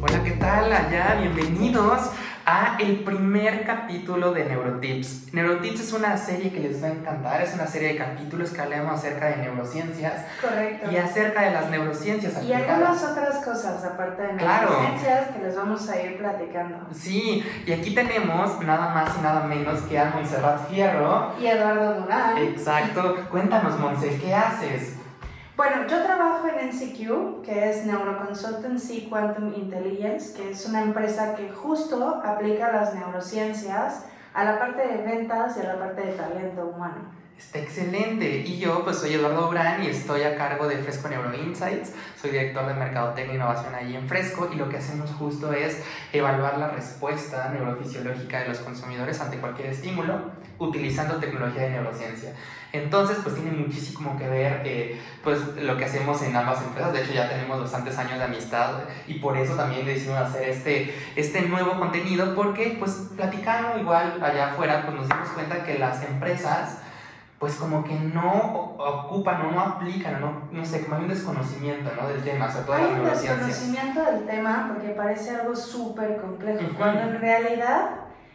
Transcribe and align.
Hola, 0.00 0.22
¿qué 0.24 0.30
tal 0.38 0.72
allá? 0.72 1.16
Bienvenidos 1.20 2.00
a 2.44 2.76
el 2.80 3.00
primer 3.00 3.64
capítulo 3.64 4.32
de 4.32 4.44
Neurotips. 4.44 5.32
Neurotips 5.32 5.80
es 5.80 5.92
una 5.92 6.16
serie 6.16 6.50
que 6.52 6.60
les 6.60 6.82
va 6.82 6.88
a 6.88 6.90
encantar, 6.90 7.40
es 7.42 7.54
una 7.54 7.66
serie 7.66 7.88
de 7.88 7.96
capítulos 7.96 8.50
que 8.50 8.60
hablamos 8.60 8.94
acerca 8.94 9.26
de 9.26 9.36
neurociencias 9.36 10.24
Correcto. 10.40 10.90
y 10.90 10.96
acerca 10.96 11.42
de 11.42 11.50
las 11.52 11.70
neurociencias 11.70 12.42
Y 12.42 12.52
algunas 12.52 13.02
otras 13.04 13.44
cosas 13.44 13.84
aparte 13.84 14.22
de 14.22 14.36
Claro. 14.36 14.70
neurociencias 14.70 15.28
que 15.28 15.42
les 15.44 15.56
vamos 15.56 15.88
a 15.88 16.00
ir 16.02 16.18
platicando. 16.18 16.76
Sí, 16.92 17.44
y 17.66 17.72
aquí 17.72 17.94
tenemos 17.94 18.60
nada 18.64 18.92
más 18.94 19.16
y 19.18 19.22
nada 19.22 19.44
menos 19.46 19.80
que 19.82 19.98
a 19.98 20.06
Montserrat 20.06 20.68
Fierro. 20.68 21.32
Y 21.40 21.46
Eduardo 21.46 22.00
Durán. 22.00 22.38
Exacto. 22.38 23.16
Cuéntanos, 23.30 23.78
Monse, 23.78 24.18
¿qué 24.18 24.34
haces? 24.34 24.96
Bueno, 25.54 25.86
yo 25.86 26.02
trabajo 26.02 26.48
en 26.48 26.70
NCQ, 26.70 27.42
que 27.42 27.68
es 27.68 27.84
Neuroconsultancy 27.84 29.08
Quantum 29.10 29.52
Intelligence, 29.54 30.34
que 30.34 30.50
es 30.50 30.66
una 30.66 30.82
empresa 30.82 31.34
que 31.34 31.50
justo 31.50 32.22
aplica 32.24 32.72
las 32.72 32.94
neurociencias 32.94 34.06
a 34.32 34.44
la 34.44 34.58
parte 34.58 34.80
de 34.86 35.02
ventas 35.02 35.58
y 35.58 35.60
a 35.60 35.74
la 35.74 35.78
parte 35.78 36.06
de 36.06 36.12
talento 36.12 36.72
humano. 36.74 37.12
Está 37.42 37.58
excelente. 37.58 38.38
Y 38.46 38.58
yo, 38.58 38.82
pues 38.82 38.98
soy 38.98 39.12
Eduardo 39.12 39.48
Urán 39.48 39.82
y 39.82 39.88
estoy 39.88 40.22
a 40.22 40.36
cargo 40.36 40.68
de 40.68 40.78
Fresco 40.78 41.08
Neuro 41.08 41.34
Insights. 41.34 41.92
Soy 42.18 42.30
director 42.30 42.66
de 42.66 42.72
Mercadotecnia 42.72 43.34
e 43.34 43.36
Innovación 43.36 43.74
ahí 43.74 43.94
en 43.94 44.08
Fresco 44.08 44.48
y 44.50 44.56
lo 44.56 44.70
que 44.70 44.78
hacemos 44.78 45.10
justo 45.10 45.52
es 45.52 45.82
evaluar 46.14 46.56
la 46.56 46.68
respuesta 46.70 47.50
neurofisiológica 47.50 48.40
de 48.40 48.48
los 48.48 48.58
consumidores 48.60 49.20
ante 49.20 49.36
cualquier 49.36 49.68
estímulo 49.70 50.30
utilizando 50.58 51.16
tecnología 51.16 51.62
de 51.62 51.70
neurociencia. 51.70 52.32
Entonces, 52.72 53.18
pues 53.22 53.34
tiene 53.34 53.50
muchísimo 53.50 54.16
que 54.16 54.28
ver 54.28 54.62
eh, 54.64 54.98
pues, 55.22 55.40
lo 55.56 55.76
que 55.76 55.84
hacemos 55.84 56.22
en 56.22 56.34
ambas 56.34 56.62
empresas. 56.62 56.92
De 56.94 57.02
hecho, 57.02 57.12
ya 57.12 57.28
tenemos 57.28 57.60
bastantes 57.60 57.98
años 57.98 58.18
de 58.18 58.24
amistad 58.24 58.84
y 59.06 59.14
por 59.14 59.36
eso 59.36 59.56
también 59.56 59.84
decidimos 59.84 60.20
hacer 60.20 60.48
este, 60.48 60.94
este 61.16 61.42
nuevo 61.42 61.78
contenido 61.78 62.34
porque, 62.34 62.76
pues, 62.78 63.08
platicando 63.14 63.78
igual 63.78 64.18
allá 64.22 64.52
afuera, 64.52 64.82
pues 64.86 64.96
nos 64.96 65.08
dimos 65.08 65.28
cuenta 65.30 65.64
que 65.64 65.78
las 65.78 66.02
empresas 66.02 66.78
pues 67.42 67.56
como 67.56 67.82
que 67.82 67.98
no 67.98 68.30
o- 68.30 68.76
ocupan 69.06 69.44
o 69.46 69.50
no 69.50 69.60
aplican, 69.60 70.20
no, 70.20 70.42
no 70.52 70.64
sé, 70.64 70.84
como 70.84 70.94
hay 70.94 71.02
un 71.02 71.08
desconocimiento 71.08 71.90
¿no? 72.00 72.06
del 72.06 72.22
tema, 72.22 72.48
sobre 72.48 72.66
todo 72.66 72.76
de 72.76 72.82
Hay 72.84 72.90
las 72.90 72.98
un 73.00 73.04
desconocimiento 73.26 74.00
del 74.04 74.26
tema 74.26 74.70
porque 74.72 74.90
parece 74.90 75.30
algo 75.34 75.56
súper 75.56 76.20
complejo, 76.20 76.64
Ujú. 76.64 76.76
cuando 76.76 77.00
en 77.00 77.20
realidad 77.20 77.90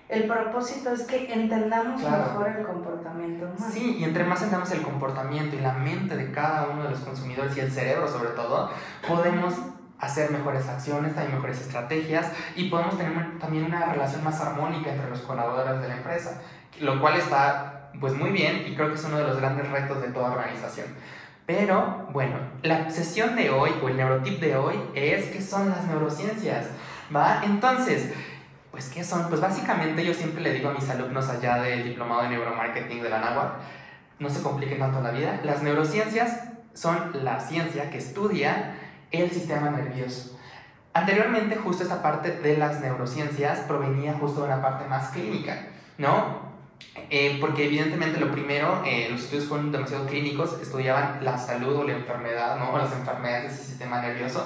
el 0.10 0.26
propósito 0.26 0.90
es 0.92 1.04
que 1.04 1.32
entendamos 1.34 2.02
Claro. 2.02 2.18
mejor 2.34 2.50
el 2.50 2.66
comportamiento 2.66 3.46
humano. 3.46 3.72
Sí, 3.72 3.96
y 3.98 4.04
entre 4.04 4.26
más 4.26 4.40
entendamos 4.42 4.72
el 4.74 4.82
comportamiento 4.82 5.56
y 5.56 5.60
la 5.62 5.72
mente 5.72 6.18
de 6.18 6.30
cada 6.34 6.68
uno 6.68 6.84
de 6.84 6.90
los 6.90 7.00
consumidores 7.00 7.56
y 7.56 7.62
el 7.62 7.72
cerebro 7.72 8.10
sobre 8.10 8.32
todo, 8.32 8.70
podemos 9.08 9.54
hacer 10.00 10.32
mejores 10.32 10.68
acciones, 10.68 11.16
también 11.16 11.36
mejores 11.36 11.62
estrategias 11.62 12.30
y 12.58 12.70
podemos 12.70 12.98
tener 12.98 13.40
también 13.40 13.64
una 13.68 13.86
relación 13.86 14.22
más 14.26 14.42
armónica 14.42 14.92
entre 14.92 15.10
los 15.10 15.22
colaboradores 15.22 15.82
de 15.82 15.88
la 15.88 15.96
empresa, 15.96 16.42
lo 16.82 17.00
cual 17.00 17.16
está 17.16 17.77
pues 18.00 18.14
muy 18.14 18.32
bien 18.32 18.66
y 18.68 18.76
creo 18.76 18.90
que 18.90 18.96
es 18.96 19.04
uno 19.04 19.18
de 19.18 19.28
los 19.28 19.38
grandes 19.38 19.70
retos 19.70 20.02
de 20.02 20.10
toda 20.10 20.32
organización. 20.32 20.88
Pero 21.46 22.10
bueno, 22.12 22.38
la 22.62 22.90
sesión 22.90 23.36
de 23.36 23.50
hoy 23.50 23.72
o 23.82 23.88
el 23.88 23.98
neurotip 23.98 24.40
de 24.40 24.58
hoy 24.58 24.76
es 24.94 25.28
qué 25.28 25.42
son 25.42 25.70
las 25.70 25.86
neurociencias, 25.86 26.68
¿va? 27.16 27.42
Entonces, 27.46 28.12
pues 28.72 28.90
qué 28.90 29.04
son? 29.04 29.30
Pues 29.30 29.40
básicamente 29.40 30.06
yo 30.06 30.14
siempre 30.14 30.42
le 30.42 30.54
digo 30.54 30.70
a 30.70 30.74
mis 30.74 30.90
alumnos 30.90 31.30
allá 31.30 31.62
del 31.62 31.84
diplomado 31.84 32.24
de 32.24 32.30
neuromarketing 32.30 33.02
de 33.02 33.10
la 33.10 33.20
NAWA, 33.20 33.60
no 34.20 34.30
se 34.30 34.42
compliquen 34.42 34.80
tanto 34.80 35.02
la 35.02 35.12
vida, 35.12 35.40
las 35.44 35.64
neurociencias 35.64 36.44
son 36.74 37.24
la 37.24 37.40
ciencia 37.40 37.90
que 37.90 37.98
estudia 37.98 38.76
el 39.12 39.32
sistema 39.32 39.70
nervioso. 39.70 40.38
Anteriormente 40.94 41.56
justo 41.56 41.84
esta 41.84 42.02
parte 42.02 42.32
de 42.40 42.58
las 42.58 42.82
neurociencias 42.82 43.60
provenía 43.60 44.14
justo 44.14 44.42
de 44.42 44.48
una 44.48 44.62
parte 44.62 44.88
más 44.88 45.10
clínica, 45.12 45.68
¿no? 45.98 46.47
Eh, 47.10 47.38
porque 47.40 47.66
evidentemente 47.66 48.20
lo 48.20 48.32
primero, 48.32 48.84
eh, 48.86 49.08
los 49.10 49.22
estudios 49.22 49.46
fueron 49.46 49.72
demasiado 49.72 50.06
clínicos, 50.08 50.60
estudiaban 50.62 51.24
la 51.24 51.38
salud 51.38 51.76
o 51.78 51.84
la 51.84 51.94
enfermedad, 51.94 52.58
¿no? 52.58 52.78
Las 52.78 52.92
enfermedades 52.92 53.58
de 53.58 53.64
sistema 53.64 54.02
nervioso, 54.02 54.46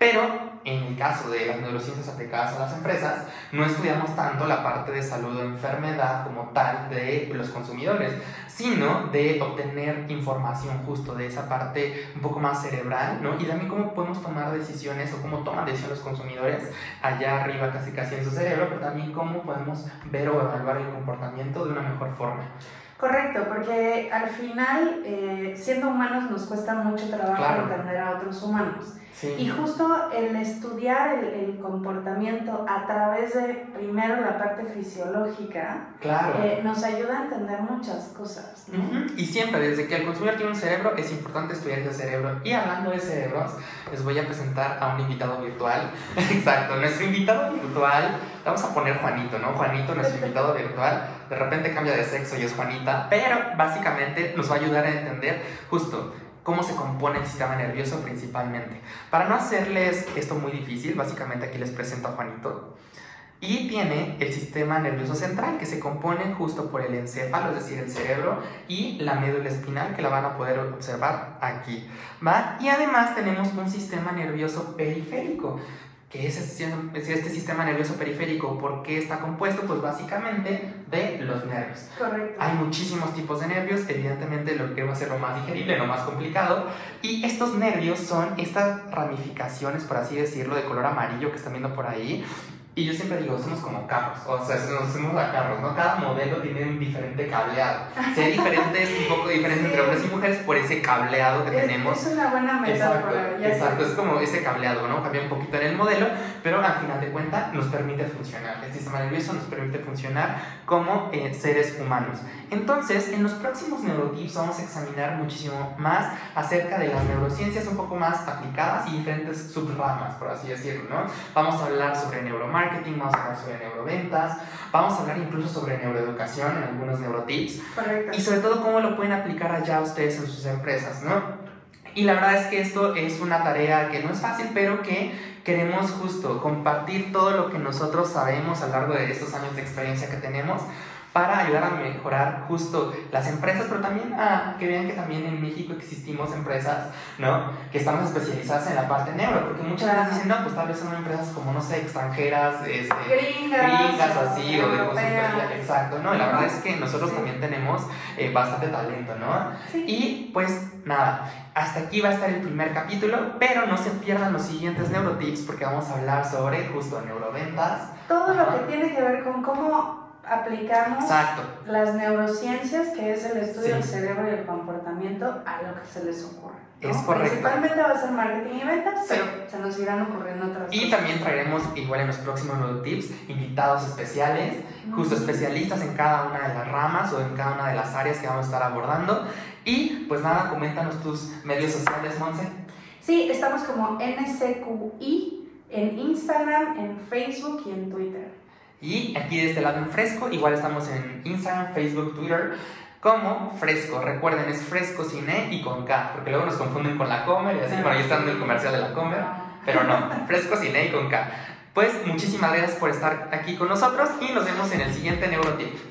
pero 0.00 0.22
en 0.64 0.82
el 0.82 0.96
caso 0.96 1.28
de 1.28 1.44
las 1.44 1.60
neurociencias 1.60 2.08
aplicadas 2.08 2.56
a 2.56 2.60
las 2.60 2.72
empresas, 2.72 3.26
no 3.52 3.66
estudiamos 3.66 4.16
tanto 4.16 4.46
la 4.46 4.62
parte 4.62 4.92
de 4.92 5.02
salud 5.02 5.36
o 5.36 5.42
enfermedad 5.42 6.24
como 6.24 6.48
tal 6.54 6.88
de 6.88 7.30
los 7.34 7.50
consumidores, 7.50 8.14
sino 8.48 9.08
de 9.08 9.38
obtener 9.42 10.10
información 10.10 10.78
justo 10.86 11.14
de 11.14 11.26
esa 11.26 11.46
parte 11.50 12.08
un 12.14 12.22
poco 12.22 12.40
más 12.40 12.62
cerebral, 12.62 13.22
¿no? 13.22 13.38
Y 13.38 13.44
también 13.44 13.68
cómo 13.68 13.92
podemos 13.92 14.22
tomar 14.22 14.50
decisiones 14.52 15.12
o 15.12 15.20
cómo 15.20 15.40
toman 15.40 15.66
decisiones 15.66 15.98
los 15.98 16.06
consumidores 16.06 16.70
allá 17.02 17.44
arriba, 17.44 17.70
casi 17.70 17.92
casi 17.92 18.14
en 18.14 18.24
su 18.24 18.30
cerebro, 18.30 18.68
pero 18.70 18.80
también 18.80 19.12
cómo 19.12 19.42
podemos 19.42 19.84
ver 20.06 20.30
o 20.30 20.40
evaluar 20.40 20.78
el 20.78 20.88
comportamiento 20.88 21.66
de 21.66 21.72
una 21.72 21.82
mejor 21.82 22.10
forma. 22.16 22.44
Correcto, 23.00 23.44
porque 23.48 24.10
al 24.12 24.28
final, 24.28 25.00
eh, 25.04 25.54
siendo 25.56 25.88
humanos, 25.88 26.30
nos 26.30 26.42
cuesta 26.44 26.74
mucho 26.74 27.08
trabajo 27.08 27.36
Claro. 27.36 27.62
entender 27.62 27.96
a 27.98 28.10
otros 28.12 28.42
humanos. 28.42 28.94
Sí. 29.12 29.34
Y 29.38 29.48
justo 29.50 30.10
el 30.16 30.34
estudiar 30.36 31.18
el, 31.18 31.24
el 31.50 31.58
comportamiento 31.58 32.64
a 32.66 32.86
través 32.86 33.34
de 33.34 33.66
primero 33.74 34.18
la 34.20 34.38
parte 34.38 34.64
fisiológica 34.64 35.88
claro. 36.00 36.42
eh, 36.42 36.60
nos 36.64 36.82
ayuda 36.84 37.18
a 37.18 37.22
entender 37.24 37.60
muchas 37.60 38.14
cosas. 38.16 38.66
Y 39.16 39.26
siempre, 39.26 39.60
desde 39.60 39.86
que 39.88 39.96
el 39.96 40.04
consumidor 40.06 40.36
tiene 40.36 40.52
un 40.52 40.56
cerebro, 40.56 40.96
es 40.96 41.10
importante 41.12 41.52
estudiar 41.54 41.80
ese 41.80 41.92
cerebro. 41.92 42.40
Y 42.44 42.52
hablando 42.52 42.90
de 42.92 42.98
cerebros, 43.00 43.52
les 43.90 44.02
voy 44.02 44.18
a 44.18 44.24
presentar 44.24 44.78
a 44.80 44.94
un 44.94 45.00
invitado 45.00 45.42
virtual. 45.42 45.90
Exacto, 46.16 46.76
nuestro 46.76 47.04
invitado 47.04 47.52
virtual, 47.52 48.16
vamos 48.44 48.64
a 48.64 48.72
poner 48.74 48.96
Juanito, 48.98 49.38
¿no? 49.38 49.48
Juanito, 49.48 49.94
nuestro 49.94 50.16
invitado 50.22 50.54
virtual, 50.54 51.02
de 51.28 51.36
repente 51.36 51.74
cambia 51.74 51.94
de 51.94 52.04
sexo 52.04 52.36
y 52.38 52.42
es 52.44 52.54
Juanita, 52.54 52.89
pero 53.08 53.56
básicamente 53.56 54.34
nos 54.36 54.50
va 54.50 54.56
a 54.56 54.58
ayudar 54.58 54.84
a 54.84 54.90
entender 54.90 55.42
justo 55.68 56.14
cómo 56.42 56.62
se 56.62 56.74
compone 56.74 57.18
el 57.18 57.26
sistema 57.26 57.56
nervioso 57.56 58.00
principalmente. 58.00 58.80
Para 59.10 59.28
no 59.28 59.34
hacerles 59.34 60.06
esto 60.16 60.34
muy 60.34 60.52
difícil, 60.52 60.94
básicamente 60.94 61.46
aquí 61.46 61.58
les 61.58 61.70
presento 61.70 62.08
a 62.08 62.12
Juanito. 62.12 62.76
Y 63.42 63.68
tiene 63.68 64.16
el 64.20 64.32
sistema 64.34 64.78
nervioso 64.78 65.14
central 65.14 65.56
que 65.56 65.64
se 65.64 65.80
compone 65.80 66.34
justo 66.34 66.70
por 66.70 66.82
el 66.82 66.94
encéfalo, 66.94 67.50
es 67.50 67.64
decir, 67.64 67.78
el 67.78 67.90
cerebro, 67.90 68.38
y 68.68 68.98
la 69.00 69.14
médula 69.14 69.48
espinal 69.48 69.96
que 69.96 70.02
la 70.02 70.10
van 70.10 70.26
a 70.26 70.36
poder 70.36 70.58
observar 70.58 71.38
aquí. 71.40 71.88
¿va? 72.26 72.58
Y 72.60 72.68
además 72.68 73.14
tenemos 73.14 73.48
un 73.54 73.70
sistema 73.70 74.12
nervioso 74.12 74.76
periférico, 74.76 75.58
que 76.10 76.26
es 76.26 76.36
este 76.36 76.68
este 76.94 77.30
sistema 77.30 77.64
nervioso 77.64 77.94
periférico. 77.94 78.58
¿Por 78.58 78.82
qué 78.82 78.98
está 78.98 79.20
compuesto? 79.20 79.62
Pues 79.62 79.80
básicamente 79.80 80.74
de 80.90 81.18
los 81.22 81.46
nervios. 81.46 81.86
Correcto. 81.96 82.36
Hay 82.40 82.54
muchísimos 82.54 83.14
tipos 83.14 83.40
de 83.40 83.46
nervios, 83.46 83.82
evidentemente 83.88 84.56
lo 84.56 84.68
que 84.68 84.74
queremos 84.74 84.96
hacer 84.96 85.08
lo 85.08 85.20
más 85.20 85.40
digerible, 85.40 85.78
lo 85.78 85.86
más 85.86 86.00
complicado. 86.00 86.66
Y 87.00 87.24
estos 87.24 87.54
nervios 87.54 88.00
son 88.00 88.34
estas 88.38 88.90
ramificaciones, 88.90 89.84
por 89.84 89.98
así 89.98 90.16
decirlo, 90.16 90.56
de 90.56 90.64
color 90.64 90.84
amarillo 90.84 91.30
que 91.30 91.36
están 91.36 91.52
viendo 91.52 91.72
por 91.76 91.86
ahí. 91.86 92.24
Y 92.76 92.84
yo 92.86 92.94
siempre 92.94 93.18
digo, 93.20 93.36
somos 93.36 93.58
como 93.58 93.84
carros, 93.88 94.18
o 94.26 94.46
sea, 94.46 94.54
nos 94.56 94.88
hacemos 94.88 95.14
a 95.16 95.32
carros, 95.32 95.60
¿no? 95.60 95.74
Cada 95.74 95.96
modelo 95.96 96.36
tiene 96.36 96.62
un 96.62 96.78
diferente 96.78 97.26
cableado. 97.28 97.80
Si 98.14 98.20
hay 98.20 98.32
diferentes, 98.32 98.88
un 99.00 99.16
poco 99.16 99.28
diferente 99.28 99.64
entre 99.64 99.76
Sí. 99.76 99.80
hombres 99.82 100.04
y 100.04 100.14
mujeres 100.14 100.36
por 100.44 100.56
ese 100.56 100.80
cableado 100.80 101.44
que 101.44 101.50
Es- 101.56 101.62
tenemos. 101.66 102.00
Es 102.06 102.12
una 102.12 102.28
buena 102.28 102.62
Exacto, 102.66 103.06
metáfora. 103.08 103.38
sé. 103.38 103.52
exacto, 103.52 103.84
es 103.84 103.90
como 103.92 104.20
ese 104.20 104.42
cableado, 104.44 104.86
¿no? 104.86 105.02
Cambia 105.02 105.22
un 105.22 105.28
poquito 105.28 105.56
en 105.56 105.66
el 105.66 105.76
modelo, 105.76 106.06
pero 106.44 106.64
al 106.64 106.74
final 106.74 107.00
de 107.00 107.08
cuentas 107.08 107.52
nos 107.52 107.66
permite 107.66 108.04
funcionar. 108.04 108.62
El 108.64 108.72
sistema 108.72 109.00
nervioso 109.00 109.32
nos 109.32 109.44
permite 109.44 109.80
funcionar 109.80 110.36
como 110.64 111.10
eh, 111.12 111.34
seres 111.34 111.76
humanos. 111.80 112.18
Entonces, 112.52 113.08
en 113.12 113.22
los 113.24 113.32
próximos 113.32 113.80
neurotips 113.82 114.34
vamos 114.36 114.58
a 114.58 114.62
examinar 114.62 115.16
muchísimo 115.16 115.74
más 115.78 116.14
acerca 116.36 116.78
de 116.78 116.88
las 116.88 117.04
neurociencias 117.04 117.66
un 117.66 117.76
poco 117.76 117.96
más 117.96 118.26
aplicadas 118.26 118.88
y 118.88 118.98
diferentes 118.98 119.52
subramas, 119.52 120.14
por 120.14 120.28
así 120.30 120.48
decirlo, 120.48 120.88
¿no? 120.88 121.02
Vamos 121.34 121.60
a 121.60 121.66
hablar 121.66 121.96
sobre 121.96 122.22
neuromarketing, 122.22 122.59
vamos 122.98 123.14
a 123.14 123.22
hablar 123.22 123.38
sobre 123.38 123.58
neuroventas, 123.58 124.38
vamos 124.72 124.94
a 124.94 125.02
hablar 125.02 125.18
incluso 125.18 125.48
sobre 125.60 125.78
neuroeducación 125.78 126.56
en 126.58 126.64
algunos 126.64 127.00
neurotips 127.00 127.60
Correcto. 127.74 128.16
y 128.16 128.20
sobre 128.20 128.40
todo 128.40 128.62
cómo 128.62 128.80
lo 128.80 128.96
pueden 128.96 129.12
aplicar 129.12 129.52
allá 129.52 129.80
ustedes 129.80 130.18
en 130.18 130.26
sus 130.26 130.44
empresas, 130.46 131.02
¿no? 131.02 131.50
Y 131.94 132.04
la 132.04 132.14
verdad 132.14 132.34
es 132.36 132.46
que 132.46 132.60
esto 132.60 132.94
es 132.94 133.20
una 133.20 133.42
tarea 133.42 133.88
que 133.88 134.02
no 134.02 134.12
es 134.12 134.20
fácil, 134.20 134.50
pero 134.54 134.80
que 134.82 135.12
queremos 135.44 135.90
justo 135.90 136.40
compartir 136.40 137.10
todo 137.12 137.32
lo 137.32 137.50
que 137.50 137.58
nosotros 137.58 138.10
sabemos 138.10 138.62
a 138.62 138.66
lo 138.66 138.72
largo 138.72 138.94
de 138.94 139.10
estos 139.10 139.34
años 139.34 139.56
de 139.56 139.62
experiencia 139.62 140.08
que 140.08 140.16
tenemos 140.16 140.62
para 141.12 141.40
ayudar 141.40 141.64
a 141.64 141.70
mejorar 141.70 142.44
justo 142.46 142.92
las 143.10 143.26
empresas, 143.26 143.66
pero 143.68 143.80
también 143.80 144.14
a 144.14 144.54
que 144.58 144.66
vean 144.68 144.86
que 144.86 144.92
también 144.92 145.24
en 145.26 145.42
México 145.42 145.72
existimos 145.72 146.32
empresas, 146.32 146.88
¿no? 147.18 147.50
Que 147.72 147.78
estamos 147.78 148.04
especializadas 148.04 148.68
en 148.70 148.76
la 148.76 148.86
parte 148.88 149.12
neuro, 149.12 149.46
porque 149.48 149.62
muchas 149.62 149.92
veces 149.96 150.14
dicen, 150.14 150.28
no, 150.28 150.42
pues 150.44 150.54
tal 150.54 150.68
vez 150.68 150.78
son 150.78 150.94
empresas 150.94 151.28
como, 151.34 151.52
no 151.52 151.60
sé, 151.60 151.78
extranjeras, 151.78 152.64
este, 152.66 152.94
Gringas, 153.08 153.62
gringas 153.88 154.16
o 154.16 154.20
así, 154.30 154.60
o 154.60 154.68
de 154.94 155.56
exacto, 155.60 155.98
¿no? 155.98 156.14
Y 156.14 156.18
la 156.18 156.26
verdad 156.26 156.44
es 156.44 156.54
que 156.62 156.76
nosotros 156.76 157.10
Sí. 157.10 157.16
también 157.16 157.40
tenemos 157.40 157.82
eh, 158.16 158.32
bastante 158.32 158.68
talento, 158.68 159.14
¿no? 159.16 159.50
Sí. 159.72 159.84
Y 159.88 160.30
pues 160.32 160.70
nada, 160.84 161.28
hasta 161.54 161.80
aquí 161.80 162.00
va 162.00 162.10
a 162.10 162.12
estar 162.12 162.30
el 162.30 162.40
primer 162.40 162.72
capítulo, 162.72 163.36
pero 163.40 163.66
no 163.66 163.76
se 163.76 163.90
pierdan 163.90 164.32
los 164.32 164.42
siguientes 164.42 164.90
neurotips 164.90 165.40
porque 165.40 165.64
vamos 165.64 165.88
a 165.90 165.94
hablar 165.94 166.24
sobre 166.24 166.68
justo 166.68 167.00
neuroventas. 167.02 167.90
Todo 168.06 168.34
lo 168.34 168.42
Ajá. 168.42 168.58
que 168.58 168.72
tiene 168.76 168.94
que 168.94 169.02
ver 169.02 169.24
con 169.24 169.42
cómo 169.42 170.09
aplicamos 170.24 171.04
Exacto. 171.04 171.42
las 171.66 171.94
neurociencias, 171.94 172.88
que 172.88 173.12
es 173.12 173.24
el 173.24 173.38
estudio 173.38 173.66
Sí. 173.68 173.72
del 173.72 173.82
cerebro 173.84 174.26
y 174.30 174.34
el 174.34 174.46
comportamiento, 174.46 175.26
a 175.46 175.62
lo 175.62 175.80
que 175.80 175.86
se 175.92 176.04
les 176.04 176.24
ocurra. 176.24 176.54
¿no? 176.82 176.88
Es 176.88 176.96
correcto. 176.98 177.28
Principalmente 177.28 177.82
va 177.82 177.90
a 177.90 178.00
ser 178.00 178.10
marketing 178.12 178.54
y 178.62 178.64
ventas, 178.66 179.06
Sí. 179.06 179.14
pero 179.14 179.24
se 179.50 179.58
nos 179.58 179.78
irán 179.78 180.00
ocurriendo 180.02 180.46
otras 180.46 180.68
Y 180.72 180.84
cosas. 180.84 180.98
también 180.98 181.20
traeremos 181.20 181.62
igual 181.74 182.00
en 182.00 182.06
los 182.06 182.16
próximos 182.16 182.56
neurotips 182.58 183.10
invitados 183.28 183.84
especiales, 183.86 184.54
justo 184.94 185.14
especialistas 185.14 185.82
en 185.82 185.94
cada 185.94 186.26
una 186.28 186.48
de 186.48 186.54
las 186.54 186.68
ramas 186.68 187.12
o 187.12 187.20
en 187.20 187.34
cada 187.36 187.52
una 187.54 187.68
de 187.68 187.74
las 187.76 187.94
áreas 187.94 188.16
que 188.18 188.26
vamos 188.26 188.44
a 188.44 188.46
estar 188.46 188.62
abordando. 188.62 189.26
Y 189.64 190.06
pues 190.08 190.22
nada, 190.22 190.48
coméntanos 190.48 191.02
tus 191.02 191.44
medios 191.44 191.72
sociales, 191.72 192.18
Monse. 192.18 192.48
Sí, 193.02 193.28
estamos 193.30 193.62
como 193.64 193.98
NCQI 194.00 195.48
en 195.70 195.98
Instagram, 195.98 196.78
en 196.78 196.96
Facebook 197.10 197.62
y 197.66 197.70
en 197.70 197.90
Twitter. 197.90 198.39
Y 198.80 199.16
aquí 199.16 199.36
de 199.36 199.50
este 199.50 199.60
lado 199.60 199.78
en 199.78 199.90
Fresco, 199.90 200.30
igual 200.30 200.54
estamos 200.54 200.88
en 200.88 201.20
Instagram, 201.24 201.74
Facebook, 201.74 202.14
Twitter, 202.14 202.56
como 203.00 203.56
Fresco. 203.58 204.00
Recuerden, 204.00 204.48
es 204.48 204.62
Fresco 204.62 205.04
sin 205.04 205.28
E 205.28 205.48
y 205.50 205.62
con 205.62 205.84
K, 205.84 206.12
porque 206.14 206.30
luego 206.30 206.46
nos 206.46 206.56
confunden 206.56 206.96
con 206.96 207.08
la 207.08 207.24
Comer 207.24 207.56
y 207.56 207.60
así, 207.60 207.74
bueno, 207.74 207.90
ahí 207.90 208.00
está 208.00 208.16
dando 208.16 208.32
el 208.32 208.38
comercial 208.38 208.72
de 208.72 208.80
la 208.80 208.92
Comer, 208.92 209.20
pero 209.64 209.84
no, 209.84 210.10
Fresco 210.26 210.56
sin 210.56 210.74
E 210.74 210.86
y 210.86 210.90
con 210.90 211.08
K. 211.08 211.30
Pues 211.74 212.04
muchísimas 212.04 212.52
gracias 212.52 212.78
por 212.78 212.90
estar 212.90 213.28
aquí 213.32 213.56
con 213.56 213.68
nosotros 213.68 214.08
y 214.20 214.32
nos 214.32 214.44
vemos 214.44 214.72
en 214.72 214.80
el 214.80 214.92
siguiente 214.92 215.28
Neurotip. 215.28 215.89